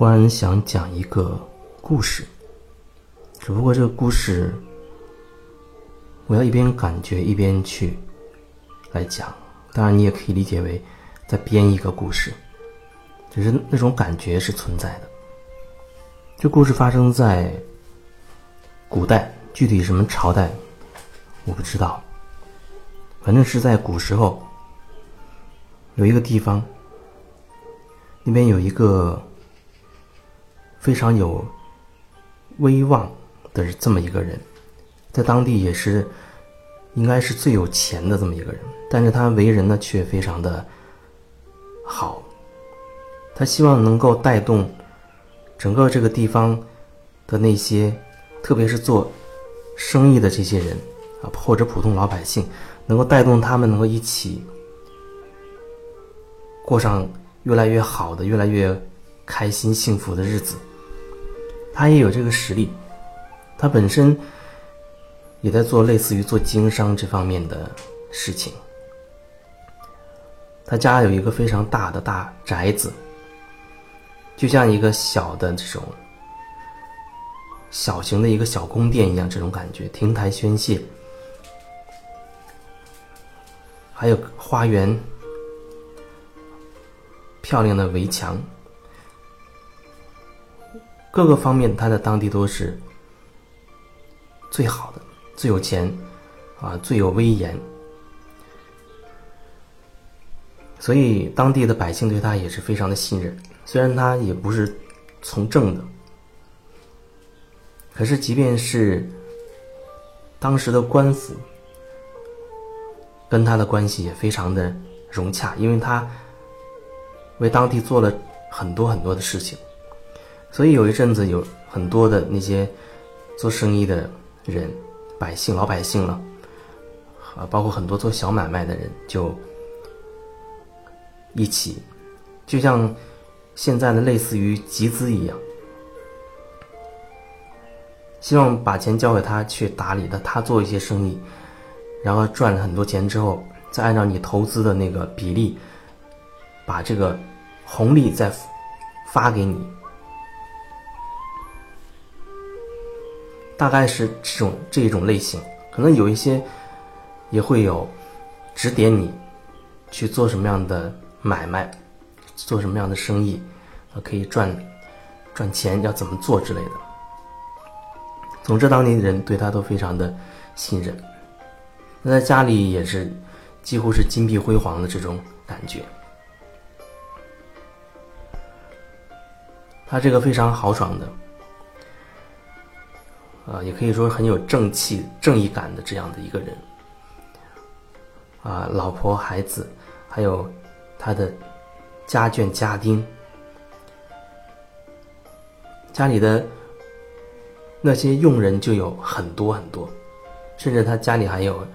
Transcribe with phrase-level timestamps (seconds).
[0.00, 1.38] 忽然想讲一个
[1.82, 2.24] 故事，
[3.38, 4.50] 只不过这个故事
[6.26, 7.98] 我要一边感觉一边去
[8.92, 9.30] 来讲。
[9.74, 10.82] 当然，你也可以理解为
[11.28, 12.32] 在编一个故事，
[13.30, 15.02] 只是那种感觉是存在的。
[16.38, 17.52] 这故事发生在
[18.88, 20.50] 古代，具体什么朝代
[21.44, 22.02] 我不知道，
[23.20, 24.42] 反正是在古时候，
[25.96, 26.64] 有一个地方，
[28.24, 29.22] 那边有一个
[30.80, 31.44] 非常有
[32.58, 33.10] 威望
[33.54, 34.40] 的这么一个人，
[35.12, 36.06] 在当地也是
[36.94, 38.60] 应该是最有钱的这么一个人。
[38.90, 40.66] 但是他为人呢却非常的
[41.86, 42.22] 好，
[43.34, 44.68] 他希望能够带动
[45.56, 46.60] 整个这个地方
[47.26, 47.94] 的那些，
[48.42, 49.12] 特别是做
[49.76, 50.76] 生意的这些人
[51.22, 52.48] 啊，或者普通老百姓，
[52.86, 54.42] 能够带动他们能够一起
[56.64, 57.08] 过上
[57.44, 58.76] 越来越好的、越来越
[59.24, 60.56] 开心幸福的日子。
[61.72, 62.70] 他也有这个实力，
[63.56, 64.18] 他本身
[65.40, 67.70] 也在做类似于做经商这方面的
[68.10, 68.52] 事情。
[70.66, 72.92] 他家有一个非常大的大宅子，
[74.36, 75.82] 就像一个小的这种
[77.70, 80.80] 小型的一个小宫殿一样，这种感觉，亭台轩榭，
[83.92, 84.96] 还有花园，
[87.40, 88.40] 漂亮的围墙，
[91.10, 92.78] 各个方面，他在当地都是
[94.50, 95.00] 最好的，
[95.34, 95.92] 最有钱，
[96.60, 97.58] 啊，最有威严。
[100.78, 103.36] 所以当地的百姓对他也是非常的信任，
[103.66, 104.74] 虽然他也不是
[105.20, 105.84] 从政的，
[107.92, 109.06] 可是即便是
[110.38, 111.34] 当时的官府
[113.28, 114.74] 跟他的关系也非常的
[115.10, 116.08] 融洽，因为他
[117.40, 118.10] 为当地做了
[118.50, 119.58] 很多很多的事情，
[120.50, 122.68] 所以有一阵子有很多的那些
[123.38, 124.10] 做生意的
[124.44, 124.70] 人、
[125.18, 126.20] 百姓、老百姓了，
[127.36, 129.34] 啊，包括很多做小买卖的人就。
[131.34, 131.80] 一起，
[132.44, 132.92] 就像
[133.54, 135.38] 现在的类似于集资一样，
[138.20, 141.16] 希望把钱交给他去打理的，他做一些生意，
[142.02, 145.56] 然后赚了很多钱之后，再按照你投资的那个比例，
[146.66, 147.16] 把这个
[147.64, 148.28] 红利再
[149.12, 149.64] 发给你，
[153.60, 155.38] 大概是这种这一种类型，
[155.70, 156.42] 可能有一些
[157.28, 157.86] 也会有
[158.54, 159.12] 指点你
[159.90, 160.90] 去做什么样的。
[161.22, 161.70] 买卖，
[162.34, 163.38] 做什么样的生意，
[163.92, 164.56] 啊，可以赚
[165.34, 166.70] 赚钱，要怎么做之类的。
[168.42, 170.16] 总之，当地人对他都非常的
[170.54, 170.96] 信任。
[172.00, 173.12] 那在家里也是
[173.62, 175.84] 几乎是金碧辉煌的这种感觉。
[179.86, 181.06] 他这个非常豪爽的，
[183.46, 186.56] 啊，也可以说很有正气、正义感的这样的一个人。
[188.42, 189.68] 啊，老婆、孩子，
[190.08, 190.50] 还有。
[191.02, 191.32] 他的
[192.06, 193.02] 家眷家丁，
[195.94, 196.44] 家里的
[197.80, 199.88] 那些佣人就有很多很多，
[200.58, 201.66] 甚至他家里还有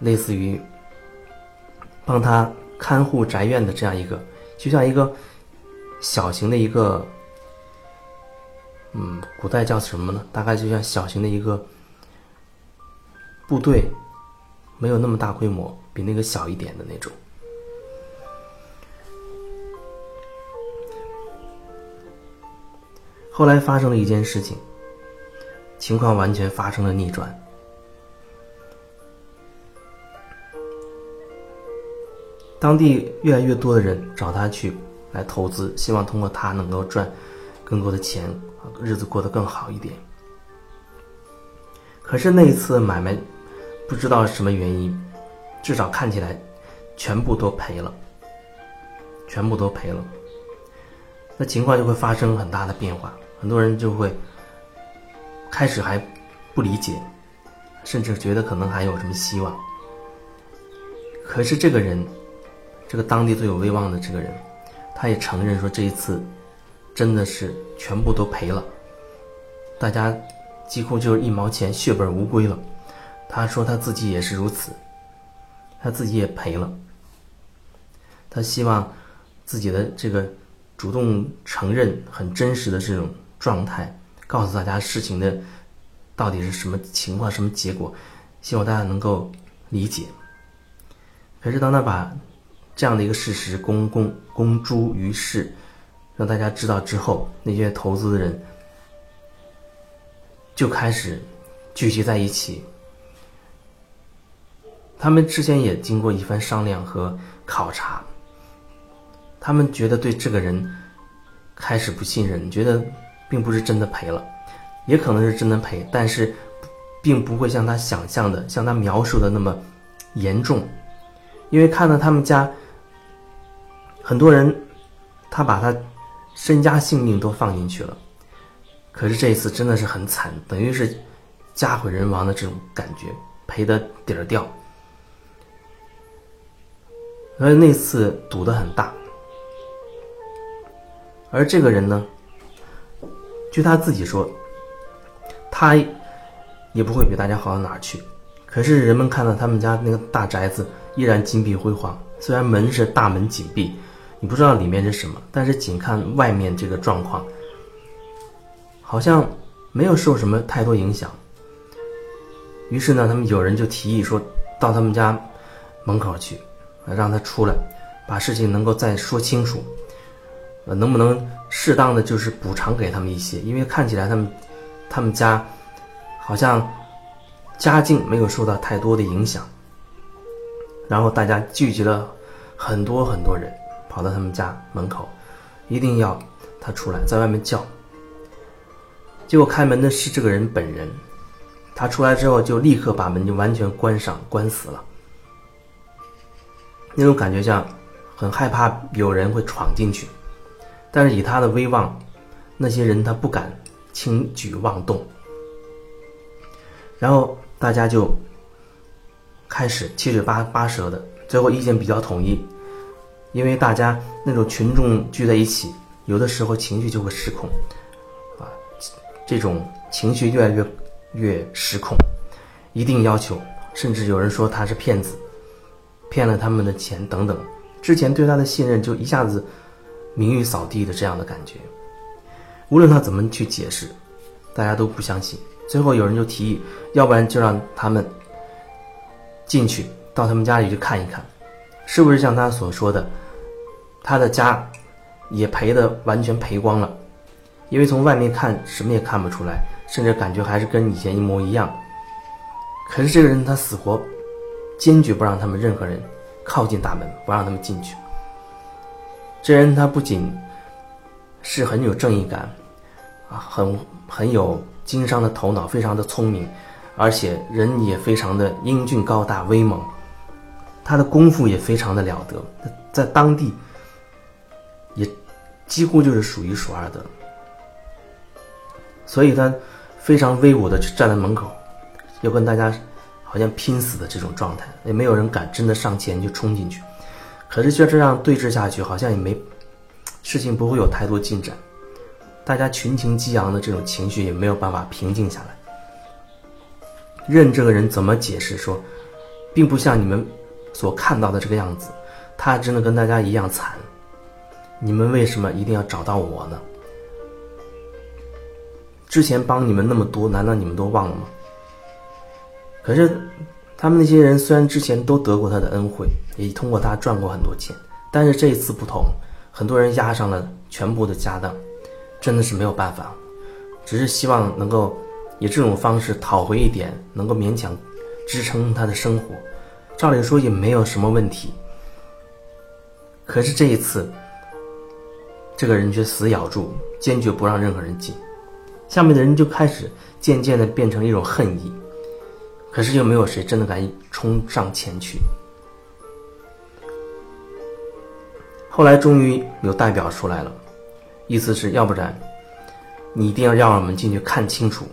[0.00, 0.60] 类似于
[2.04, 2.50] 帮他
[2.80, 4.20] 看护宅院的这样一个，
[4.56, 5.08] 就像一个
[6.00, 7.06] 小型的一个，
[8.92, 10.24] 嗯，古代叫什么呢？
[10.32, 11.64] 大概就像小型的一个
[13.46, 13.84] 部队，
[14.78, 17.12] 没有那么大规模，比那个小一点的那种。
[23.30, 24.56] 后来发生了一件事情，
[25.78, 27.32] 情况完全发生了逆转。
[32.58, 34.76] 当地越来越多的人找他去
[35.12, 37.08] 来投资，希望通过他能够赚
[37.68, 38.24] 更多的钱，
[38.82, 39.92] 日子过得更好一点。
[42.00, 43.14] 可是那一次买卖，
[43.86, 44.98] 不知道什么原因，
[45.62, 46.40] 至少看起来
[46.96, 47.92] 全部都赔了，
[49.26, 50.02] 全部都赔了。
[51.36, 53.12] 那情况就会发生很大的变化。
[53.38, 54.16] 很多人就会
[55.50, 56.02] 开始还
[56.54, 56.98] 不理解，
[57.84, 59.54] 甚至觉得可能还有什么希望。
[61.22, 62.02] 可是这个人，
[62.88, 64.32] 这个当地最有威望的这个人，
[64.96, 66.18] 他也承认说这一次
[66.98, 68.64] 真的是全部都赔了，
[69.78, 70.12] 大家
[70.66, 72.58] 几乎就是一毛钱血本无归了。
[73.28, 74.72] 他说他自己也是如此，
[75.80, 76.68] 他自己也赔了。
[78.28, 78.92] 他希望
[79.44, 80.28] 自己的这个
[80.76, 83.08] 主动承认很真实的这种。
[83.38, 83.96] 状态
[84.26, 85.38] 告诉大家事情的
[86.16, 87.94] 到底是什么情况、什么结果，
[88.42, 89.30] 希望大家能够
[89.68, 90.06] 理解。
[91.40, 92.12] 可是当他把
[92.74, 95.52] 这样的一个事实公公公诸于世，
[96.18, 98.38] 让大家知道之后，那些投资的人
[100.54, 101.22] 就开始
[101.74, 102.64] 聚集在一起。
[104.98, 107.16] 他们之前也经过一番商量和
[107.46, 108.02] 考察，
[109.38, 110.68] 他们觉得对这个人
[111.54, 112.84] 开始不信任，觉得
[113.30, 114.26] 并不是真的赔了，
[114.88, 116.34] 也可能是真的赔，但是
[117.00, 119.56] 并不会像他想象的、像他描述的那么
[120.14, 120.66] 严重，
[121.50, 122.50] 因为看到他们家
[124.02, 124.52] 很多人，
[125.30, 125.72] 他把他
[126.38, 127.96] 身家性命都放进去了，
[128.92, 130.96] 可是这一次真的是很惨，等于是
[131.52, 133.08] 家毁人亡的这种感觉，
[133.48, 133.76] 赔的
[134.06, 134.46] 底儿掉。
[137.40, 138.94] 而那次赌的很大，
[141.32, 142.06] 而这个人呢，
[143.52, 144.30] 据他自己说，
[145.50, 145.74] 他
[146.72, 148.00] 也不会比大家好到哪儿去。
[148.46, 150.64] 可是人们看到他们家那个大宅子
[150.94, 153.74] 依然金碧辉煌，虽然门是大门紧闭，
[154.20, 157.24] 你不知道里面是什么，但是仅看外面这个状况，
[158.82, 159.28] 好像
[159.72, 161.10] 没有受什么太多影响。
[162.70, 164.20] 于是呢，他们有人就提议说，
[164.60, 165.18] 到他们家
[165.84, 166.38] 门口去。
[166.96, 167.54] 让他出来，
[168.06, 169.62] 把事情能够再说清楚，
[170.64, 173.38] 呃，能不能适当的就是补偿给他们一些？
[173.40, 174.32] 因为看起来他们，
[174.88, 175.46] 他们家
[176.18, 176.66] 好像
[177.58, 179.46] 家境没有受到太多的影响。
[180.88, 182.10] 然后大家聚集了
[182.56, 183.52] 很多很多人，
[183.98, 185.08] 跑到他们家门口，
[185.66, 186.16] 一定要
[186.60, 187.66] 他出来，在外面叫。
[189.26, 190.88] 结果开门的是这个人本人，
[191.74, 194.80] 他出来之后就立刻把门就完全关上，关死了。
[196.94, 197.66] 那种感觉像
[198.14, 200.06] 很害怕有人会闯进去，
[200.92, 201.98] 但是以他的威望，
[202.56, 203.52] 那些人他不敢
[203.92, 205.04] 轻举妄动。
[207.00, 208.14] 然后大家就
[209.48, 212.40] 开始七嘴八八舌的，最后意见比较统一，
[213.32, 215.72] 因为大家那种群众聚在一起，
[216.06, 217.48] 有的时候情绪就会失控，
[218.38, 218.48] 啊，
[219.26, 220.66] 这种情绪越来越
[221.14, 221.96] 越失控，
[222.72, 223.40] 一定要求，
[223.74, 225.16] 甚至有人说他是骗子。
[226.10, 227.36] 骗了他们的钱等等，
[227.82, 229.44] 之前对他的信任就一下子
[230.14, 231.56] 名誉扫地的这样的感觉。
[232.70, 233.90] 无论他怎么去解释，
[234.54, 235.38] 大家都不相信。
[235.68, 236.62] 最后有人就提议，
[236.94, 238.02] 要不然就让他们
[239.44, 239.84] 进去
[240.14, 241.22] 到他们家里去看一看，
[241.90, 243.08] 是不是像他所说的，
[244.04, 244.62] 他的家
[245.30, 246.94] 也赔的完全赔光了，
[247.70, 251.74] 因为从外面看什么也看不出来，甚至感觉还是跟以前一模一样。
[252.90, 254.00] 可是这个人他死活。
[254.78, 256.00] 坚决不让他们任何人
[256.44, 257.96] 靠近大门，不让他们进去。
[259.42, 260.32] 这人他不仅
[261.42, 262.48] 是很有正义感，
[263.28, 263.76] 啊，很
[264.06, 266.48] 很有经商的头脑，非常的聪明，
[266.96, 269.82] 而且人也非常的英俊高大威猛，
[270.88, 272.42] 他的功夫也非常的了得，
[272.90, 273.52] 在当地
[274.94, 275.06] 也
[275.66, 277.04] 几乎就是数一数二的。
[279.04, 279.52] 所以他
[279.98, 281.52] 非常威武的站在门口，
[282.22, 282.72] 要跟大家。
[283.30, 286.80] 好像拼死的这种状态，也没有人敢真的上前就冲进去。
[287.46, 289.38] 可是就这样对峙下去，好像也没
[290.22, 291.54] 事情不会有太多进展。
[292.42, 295.54] 大家群情激昂的这种情绪也没有办法平静下来。
[297.26, 298.82] 任这个人怎么解释说，
[299.52, 300.26] 并不像你们
[300.78, 301.90] 所看到的这个样子，
[302.36, 303.72] 他真的跟大家一样惨。
[304.78, 306.56] 你们为什么一定要找到我呢？
[309.08, 311.22] 之前帮你们那么多，难道你们都忘了吗？
[312.80, 313.20] 可是，
[313.76, 316.06] 他们那些人虽然之前都得过他的恩惠，
[316.36, 317.74] 也通过他赚过很多钱，
[318.12, 319.06] 但是这一次不同，
[319.50, 321.52] 很多人押上了全部的家当，
[322.20, 323.12] 真的是没有办法，
[323.84, 324.96] 只是希望能够
[325.40, 327.76] 以这种方式讨回一点，能够勉强
[328.28, 329.34] 支撑他的生活。
[329.98, 331.52] 照理说也没有什么问题。
[333.26, 334.08] 可是这一次，
[335.56, 338.14] 这个人却死咬住，坚决不让任何人进，
[338.88, 339.90] 下面的人就开始
[340.20, 341.72] 渐渐的变成一种恨意。
[342.70, 345.18] 可是又没有谁真的敢冲上前去。
[348.70, 350.52] 后来终于有代表出来了，
[351.26, 352.16] 意思是要不然，
[353.12, 354.86] 你一定要让我们进去看清楚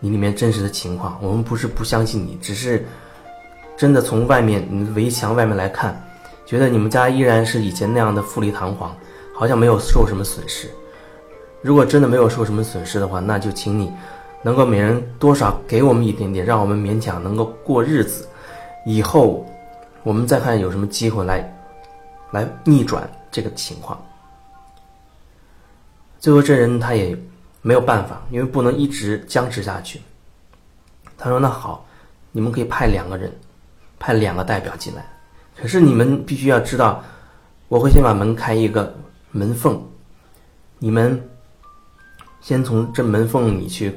[0.00, 1.18] 你里面真实的情况。
[1.20, 2.86] 我们不是不相信你，只是
[3.78, 4.66] 真的从外面
[4.96, 5.96] 围墙外面来看，
[6.44, 8.94] 觉得你们家依然是以前那样的富丽堂皇，
[9.32, 10.68] 好像没有受什么损失。
[11.62, 13.92] 如果真的没有受什么损失的话，那就请你。
[14.42, 18.28] 能够每人多少给我们一点点，让我们勉强能够过日子。
[18.84, 19.46] 以后
[20.02, 21.56] 我们再看有什么机会来
[22.30, 24.00] 来逆转这个情况。
[26.18, 27.16] 最后这人他也
[27.62, 30.00] 没有办法，因为不能一直僵持下去。
[31.16, 31.84] 他说：“那好，
[32.30, 33.32] 你们可以派两个人，
[33.98, 35.04] 派两个代表进来。
[35.60, 37.02] 可是你们必须要知道，
[37.68, 38.94] 我会先把门开一个
[39.32, 39.80] 门缝，
[40.78, 41.28] 你们
[42.40, 43.92] 先从这门缝里去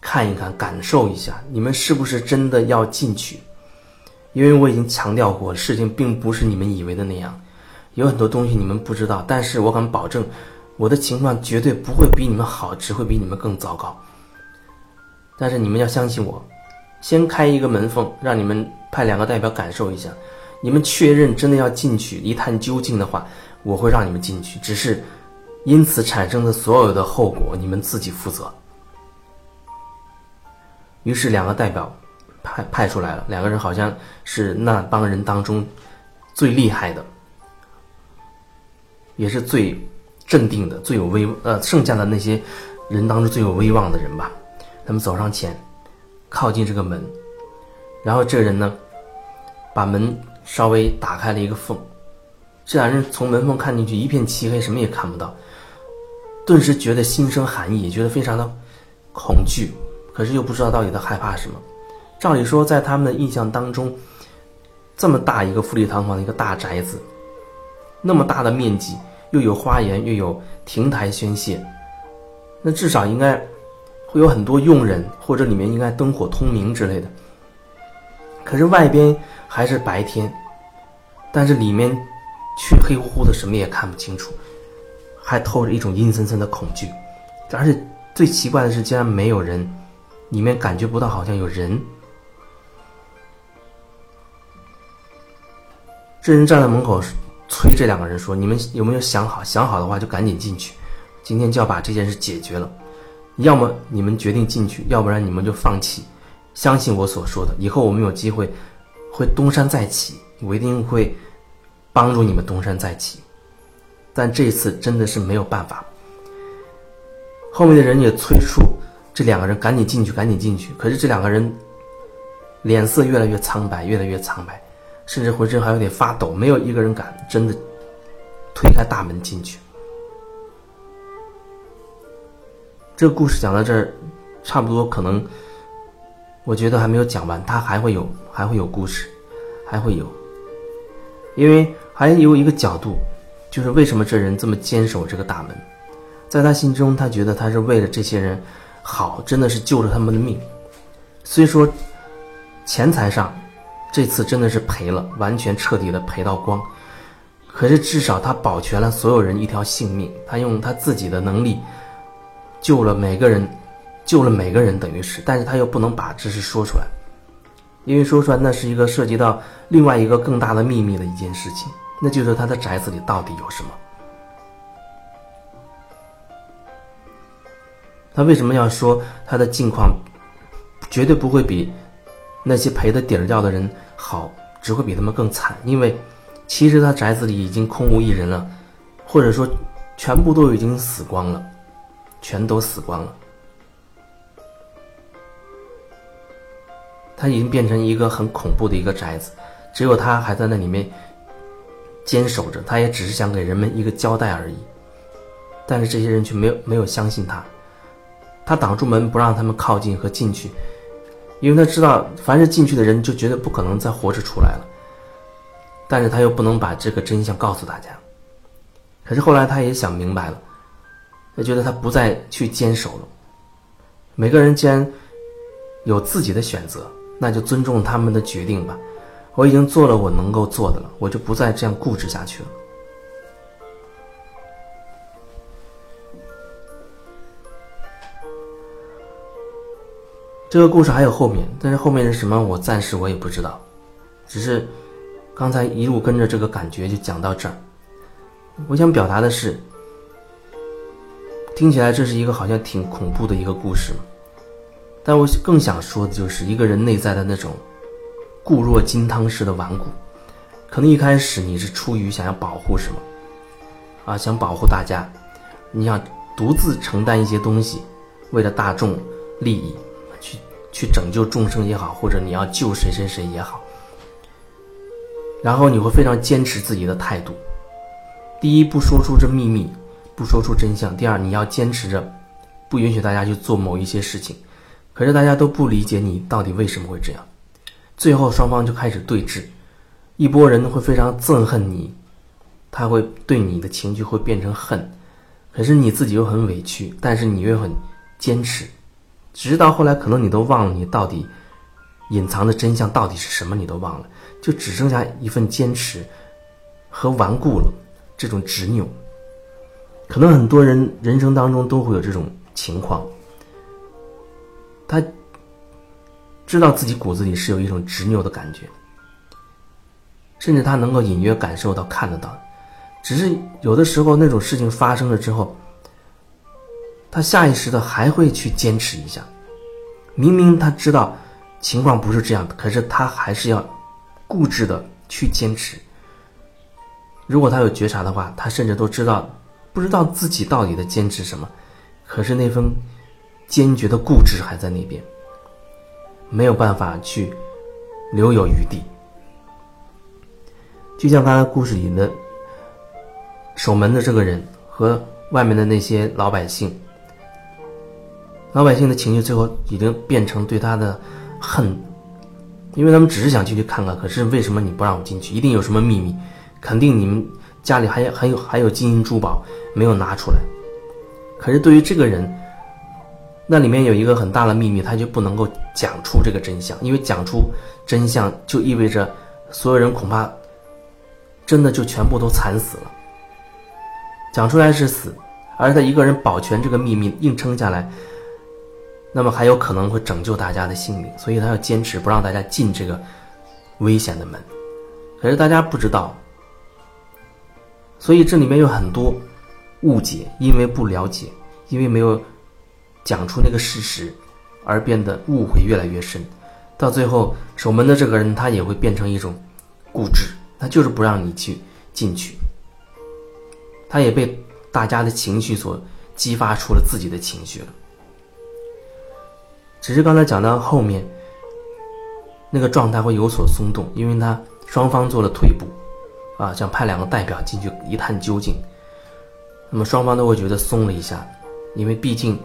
[0.00, 3.38] 看一看，感受一下，你们是不是真的要进去？
[4.32, 7.40] 因为我已经强调过，事情并不是你们以为的那样，
[7.94, 10.26] 有很多东西你们不知道，但是我敢保证，
[10.76, 13.96] 我的情况绝对不会比你们好，只会比你们更糟糕。
[15.38, 16.44] 但是你们要相信我，
[17.02, 20.08] 先开一个门缝，让你们派两个代表感受一下，
[20.62, 23.26] 你们确认真的要进去一探究竟的话，
[23.62, 25.04] 我会让你们进去，只是
[25.66, 28.50] 因此产生的所有的后果，你们自己负责。
[31.02, 31.94] 于是两个代表。
[32.44, 35.64] 派派出来了，两个人好像是那帮人当中
[36.34, 37.06] 最厉害的，
[39.14, 39.80] 也是最
[40.26, 42.42] 镇定的、最有威呃，剩下的那些
[42.90, 44.28] 人当中最有威望的人吧。
[44.84, 45.56] 他们走上前，
[46.32, 47.04] 靠近这个门，
[48.02, 48.72] 然后这个人呢，
[49.74, 51.76] 把门稍微打开了一个缝。
[52.64, 55.34] 这两人从门缝看进去，一片漆黑，什么也看不到，
[56.46, 58.50] 顿时觉得心生寒意，觉得非常的
[59.12, 59.72] 恐惧，
[60.14, 61.60] 可是又不知道到底在害怕什么。
[62.18, 63.92] 照理说，在他们的印象当中，
[64.96, 66.98] 这么大一个富丽堂皇的一个大宅子，
[68.00, 68.96] 那么大的面积，
[69.32, 71.58] 又有花园，又有亭台轩榭，
[72.62, 73.40] 那至少应该
[74.12, 77.08] 会有很多佣人，或者里面应该灯火通明之类的。
[78.44, 79.16] 可是外边
[79.48, 80.30] 还是白天，
[81.32, 81.90] 但是里面
[82.58, 84.30] 却黑乎乎的，什么也看不清楚，
[85.22, 86.86] 还透着一种阴森森的恐惧。
[87.52, 87.74] 而且
[88.14, 89.66] 最奇怪的是，竟然没有人，
[90.28, 91.80] 里面感觉不到好像有人。
[96.20, 97.00] 这人站在门口，
[97.48, 99.42] 催这两个人说：“你们有没有想好？
[99.42, 100.74] 想好的话就赶紧进去，
[101.22, 102.70] 今天就要把这件事解决了。
[103.36, 106.04] 要么你们决定进去，要不然你们就放弃。
[106.54, 108.50] 相信我所说的，以后我们有机会
[109.12, 111.16] 会东山再起，我一定会
[111.92, 113.20] 帮助你们东山再起。
[114.12, 115.84] 但这次真的是没有办法。
[117.52, 118.62] 后面的人也催促
[119.14, 120.72] 这两个人赶紧进去，赶紧进去。
[120.78, 121.52] 可是这两个人
[122.62, 124.62] 脸色越来越苍白，越来越苍白。”
[125.04, 127.54] 甚至浑身还有点发抖，没有一个人敢真的
[128.54, 129.58] 推开大门进去。
[133.02, 133.92] 这个故事讲到这儿，
[134.44, 135.20] 差不多可能，
[136.44, 139.08] 我觉得还没有讲完，他还会有，还会有故事，
[139.68, 140.06] 还会有，
[141.34, 142.94] 因为还有一个角度，
[143.50, 145.48] 就是为什么这人这么坚守这个大门，
[146.28, 148.40] 在他心中，他觉得他是为了这些人
[148.84, 150.38] 好，真的是救了他们的命，
[151.24, 151.68] 虽说
[152.64, 153.34] 钱财上。
[153.92, 156.62] 这次真的是赔了，完全彻底的赔到光。
[157.52, 161.58] 可是至少他保全了所有人一条性命，他用他自己的能力
[162.62, 163.46] 救了每个人，
[164.06, 165.20] 救了每个人，等于是。
[165.26, 166.86] 但是他又不能把这事说出来，
[167.84, 173.70] 因为说出来那是一个涉及到另外一个更大的秘密的一件事情，那就是他的宅子里到底有什么。
[178.14, 179.90] 他为什么要说他的境况
[180.90, 181.72] 绝对不会比？
[182.44, 185.96] 那些赔的底儿掉的人好，只会比他们更惨，因为
[186.48, 188.44] 其实他宅子里已经空无一人了，
[189.06, 189.48] 或者说
[189.96, 191.40] 全部都已经死光了，
[192.22, 193.14] 全都死光了。
[197.14, 199.32] 他已经变成一个很恐怖的一个宅子，
[199.74, 200.90] 只有他还在那里面
[202.04, 204.56] 坚守着，他也只是想给人们一个交代而已。
[205.66, 207.44] 但是这些人却没有没有相信他，
[208.44, 210.50] 他挡住门不让他们靠近和进去。
[211.40, 214.66] 因为他知道，凡是进去的人就绝对不可能再活着出来了，
[215.88, 217.90] 但是他又不能把这个真相告诉大家。
[219.04, 220.40] 可是后来他也想明白了，
[221.36, 223.08] 他觉得他不再去坚守了。
[224.14, 224.86] 每个人既然
[225.84, 228.78] 有自己的选择，那就尊重他们的决定吧。
[229.34, 232.48] 我已经做了我能够做的了，我就不再这样固执下去了。
[240.50, 243.58] 这个故事还有后面，但是后面是什么，我暂时我也不知道。
[244.28, 244.68] 只是
[245.34, 247.56] 刚才一路跟着这个感觉就讲到这儿。
[248.68, 249.58] 我想表达的是，
[251.62, 253.92] 听起来这是一个好像挺恐怖的一个故事，
[255.04, 257.52] 但我更想说的就是一个人内在的那种
[258.42, 259.84] 固若金汤似的顽固。
[260.68, 262.96] 可能一开始你是出于想要保护什么，
[264.06, 265.08] 啊，想保护大家，
[265.70, 266.02] 你想
[266.36, 267.80] 独自承担一些东西，
[268.32, 268.98] 为了大众
[269.38, 269.72] 利益。
[270.20, 270.38] 去
[270.72, 273.60] 去拯救众生也好，或者你要救谁谁谁也好，
[275.44, 277.32] 然后你会非常坚持自己的态度。
[278.40, 279.70] 第一，不说出这秘密，
[280.14, 282.12] 不说出真相；第二，你要坚持着，
[282.68, 284.36] 不允许大家去做某一些事情。
[284.92, 287.26] 可是大家都不理解你到底为什么会这样，
[287.96, 289.42] 最后双方就开始对峙，
[290.16, 291.94] 一波人会非常憎恨你，
[292.70, 294.90] 他会对你的情绪会变成恨，
[295.50, 297.70] 可是你自己又很委屈，但是你又很
[298.18, 298.66] 坚持，
[299.32, 301.26] 直到后来可能你都忘了你到底
[302.10, 304.06] 隐藏的真相到底是什么，你都忘了，
[304.42, 306.04] 就只剩下一份坚持
[306.90, 307.72] 和顽固了，
[308.18, 308.86] 这种执拗。
[310.12, 313.02] 可能很多人人生当中都会有这种情况，
[314.86, 315.02] 他
[316.46, 318.68] 知道自己骨子里是有一种执拗的感觉，
[320.38, 322.38] 甚至他能够隐约感受到、看得到，
[323.02, 325.56] 只是有的时候那种事情发生了之后，
[327.10, 329.24] 他下意识的还会去坚持一下，
[330.14, 331.16] 明明他知道
[331.58, 333.66] 情况不是这样的，可是他还是要
[334.28, 335.78] 固执的去坚持。
[337.26, 339.26] 如果他有觉察的话，他甚至都知道。
[339.72, 341.48] 不知道自己到底在坚持什么，
[342.06, 342.70] 可是那份
[343.46, 345.02] 坚决的固执还在那边，
[346.28, 347.32] 没有办法去
[348.12, 348.82] 留有余地。
[350.98, 352.10] 就像刚才故事里的
[353.56, 356.78] 守门的这个人和外面的那些老百姓，
[358.52, 361.00] 老百姓的情绪最后已经变成对他的
[361.40, 361.74] 恨，
[362.74, 365.34] 因为他们只是想进去看看，可是为什么你不让我进去？
[365.34, 366.14] 一定有什么秘密，
[366.60, 367.26] 肯定你们。
[367.62, 369.40] 家里还有还有还有金银珠宝
[369.74, 370.38] 没有拿出来，
[371.38, 372.28] 可是对于这个人，
[373.46, 377.50] 那里面有一个很大的秘密，他就不能够讲出这个真相，因为讲出
[377.86, 379.08] 真相就意味着
[379.50, 380.28] 所有人恐怕
[381.46, 382.90] 真的就全部都惨死了。
[384.34, 385.14] 讲出来是死，
[385.56, 387.88] 而他一个人保全这个秘密硬撑下来，
[389.12, 393.00] 那么还有可能会拯救大家的性命，所以他要坚持不让大家进这个
[393.78, 394.40] 危险的门。
[395.20, 396.16] 可是大家不知道。
[398.02, 399.14] 所以这里面有很多
[399.82, 401.28] 误解，因为不了解，
[401.68, 402.20] 因为没有
[403.04, 404.12] 讲出那个事实，
[404.64, 406.20] 而变得误会越来越深。
[406.76, 409.32] 到最后，守门的这个人他也会变成一种
[409.92, 410.26] 固执，
[410.58, 411.60] 他就是不让你去
[411.92, 412.34] 进去。
[413.88, 414.36] 他也被
[414.72, 415.80] 大家的情绪所
[416.16, 417.66] 激发出了自己的情绪了。
[419.80, 421.06] 只是刚才讲到后面，
[422.50, 425.66] 那个状态会有所松动，因为他双方做了退步。
[426.38, 428.54] 啊，想派两个代表进去一探究竟，
[429.70, 431.26] 那么双方都会觉得松了一下，
[431.76, 432.38] 因为毕竟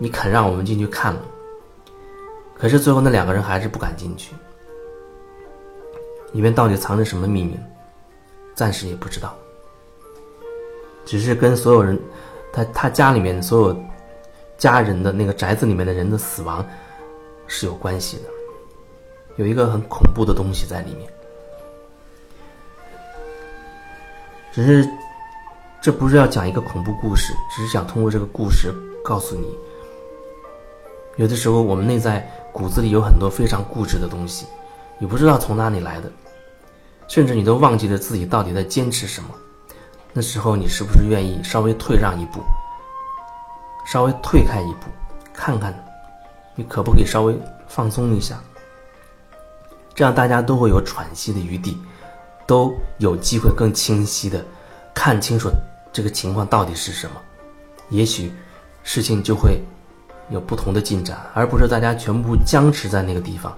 [0.00, 1.20] 你肯让我们进去看了，
[2.54, 4.34] 可是最后那两个人还是不敢进去，
[6.32, 7.58] 里面到底藏着什么秘密，
[8.54, 9.36] 暂时也不知道，
[11.04, 11.98] 只是跟所有人，
[12.52, 13.76] 他他家里面所有
[14.56, 16.64] 家人的那个宅子里面的人的死亡
[17.46, 18.22] 是有关系的，
[19.36, 21.12] 有一个很恐怖的东西在里面。
[24.52, 24.86] 只是，
[25.80, 28.70] 这不是要讲一个恐怖故事，只是想通过这个故事
[29.02, 29.46] 告诉你，
[31.16, 34.44] 有的时候我们内在骨子里有很多非常固执的东西，
[34.98, 36.12] 你不知道从哪里来的，
[37.08, 39.30] 甚至你都忘记了自己到底在坚持什么。
[40.12, 42.42] 那时候你是不是愿意稍微退让一步，
[43.86, 44.90] 稍微退开一步，
[45.32, 45.74] 看看，
[46.54, 47.34] 你可不可以稍微
[47.66, 48.38] 放松一下？
[49.94, 51.78] 这样大家都会有喘息的余地。
[52.46, 54.44] 都有机会更清晰的
[54.94, 55.50] 看清楚
[55.92, 57.16] 这个情况到底是什么，
[57.90, 58.32] 也许
[58.82, 59.60] 事情就会
[60.30, 63.56] 有不同的进展，而不是大家全部僵持在那个地方。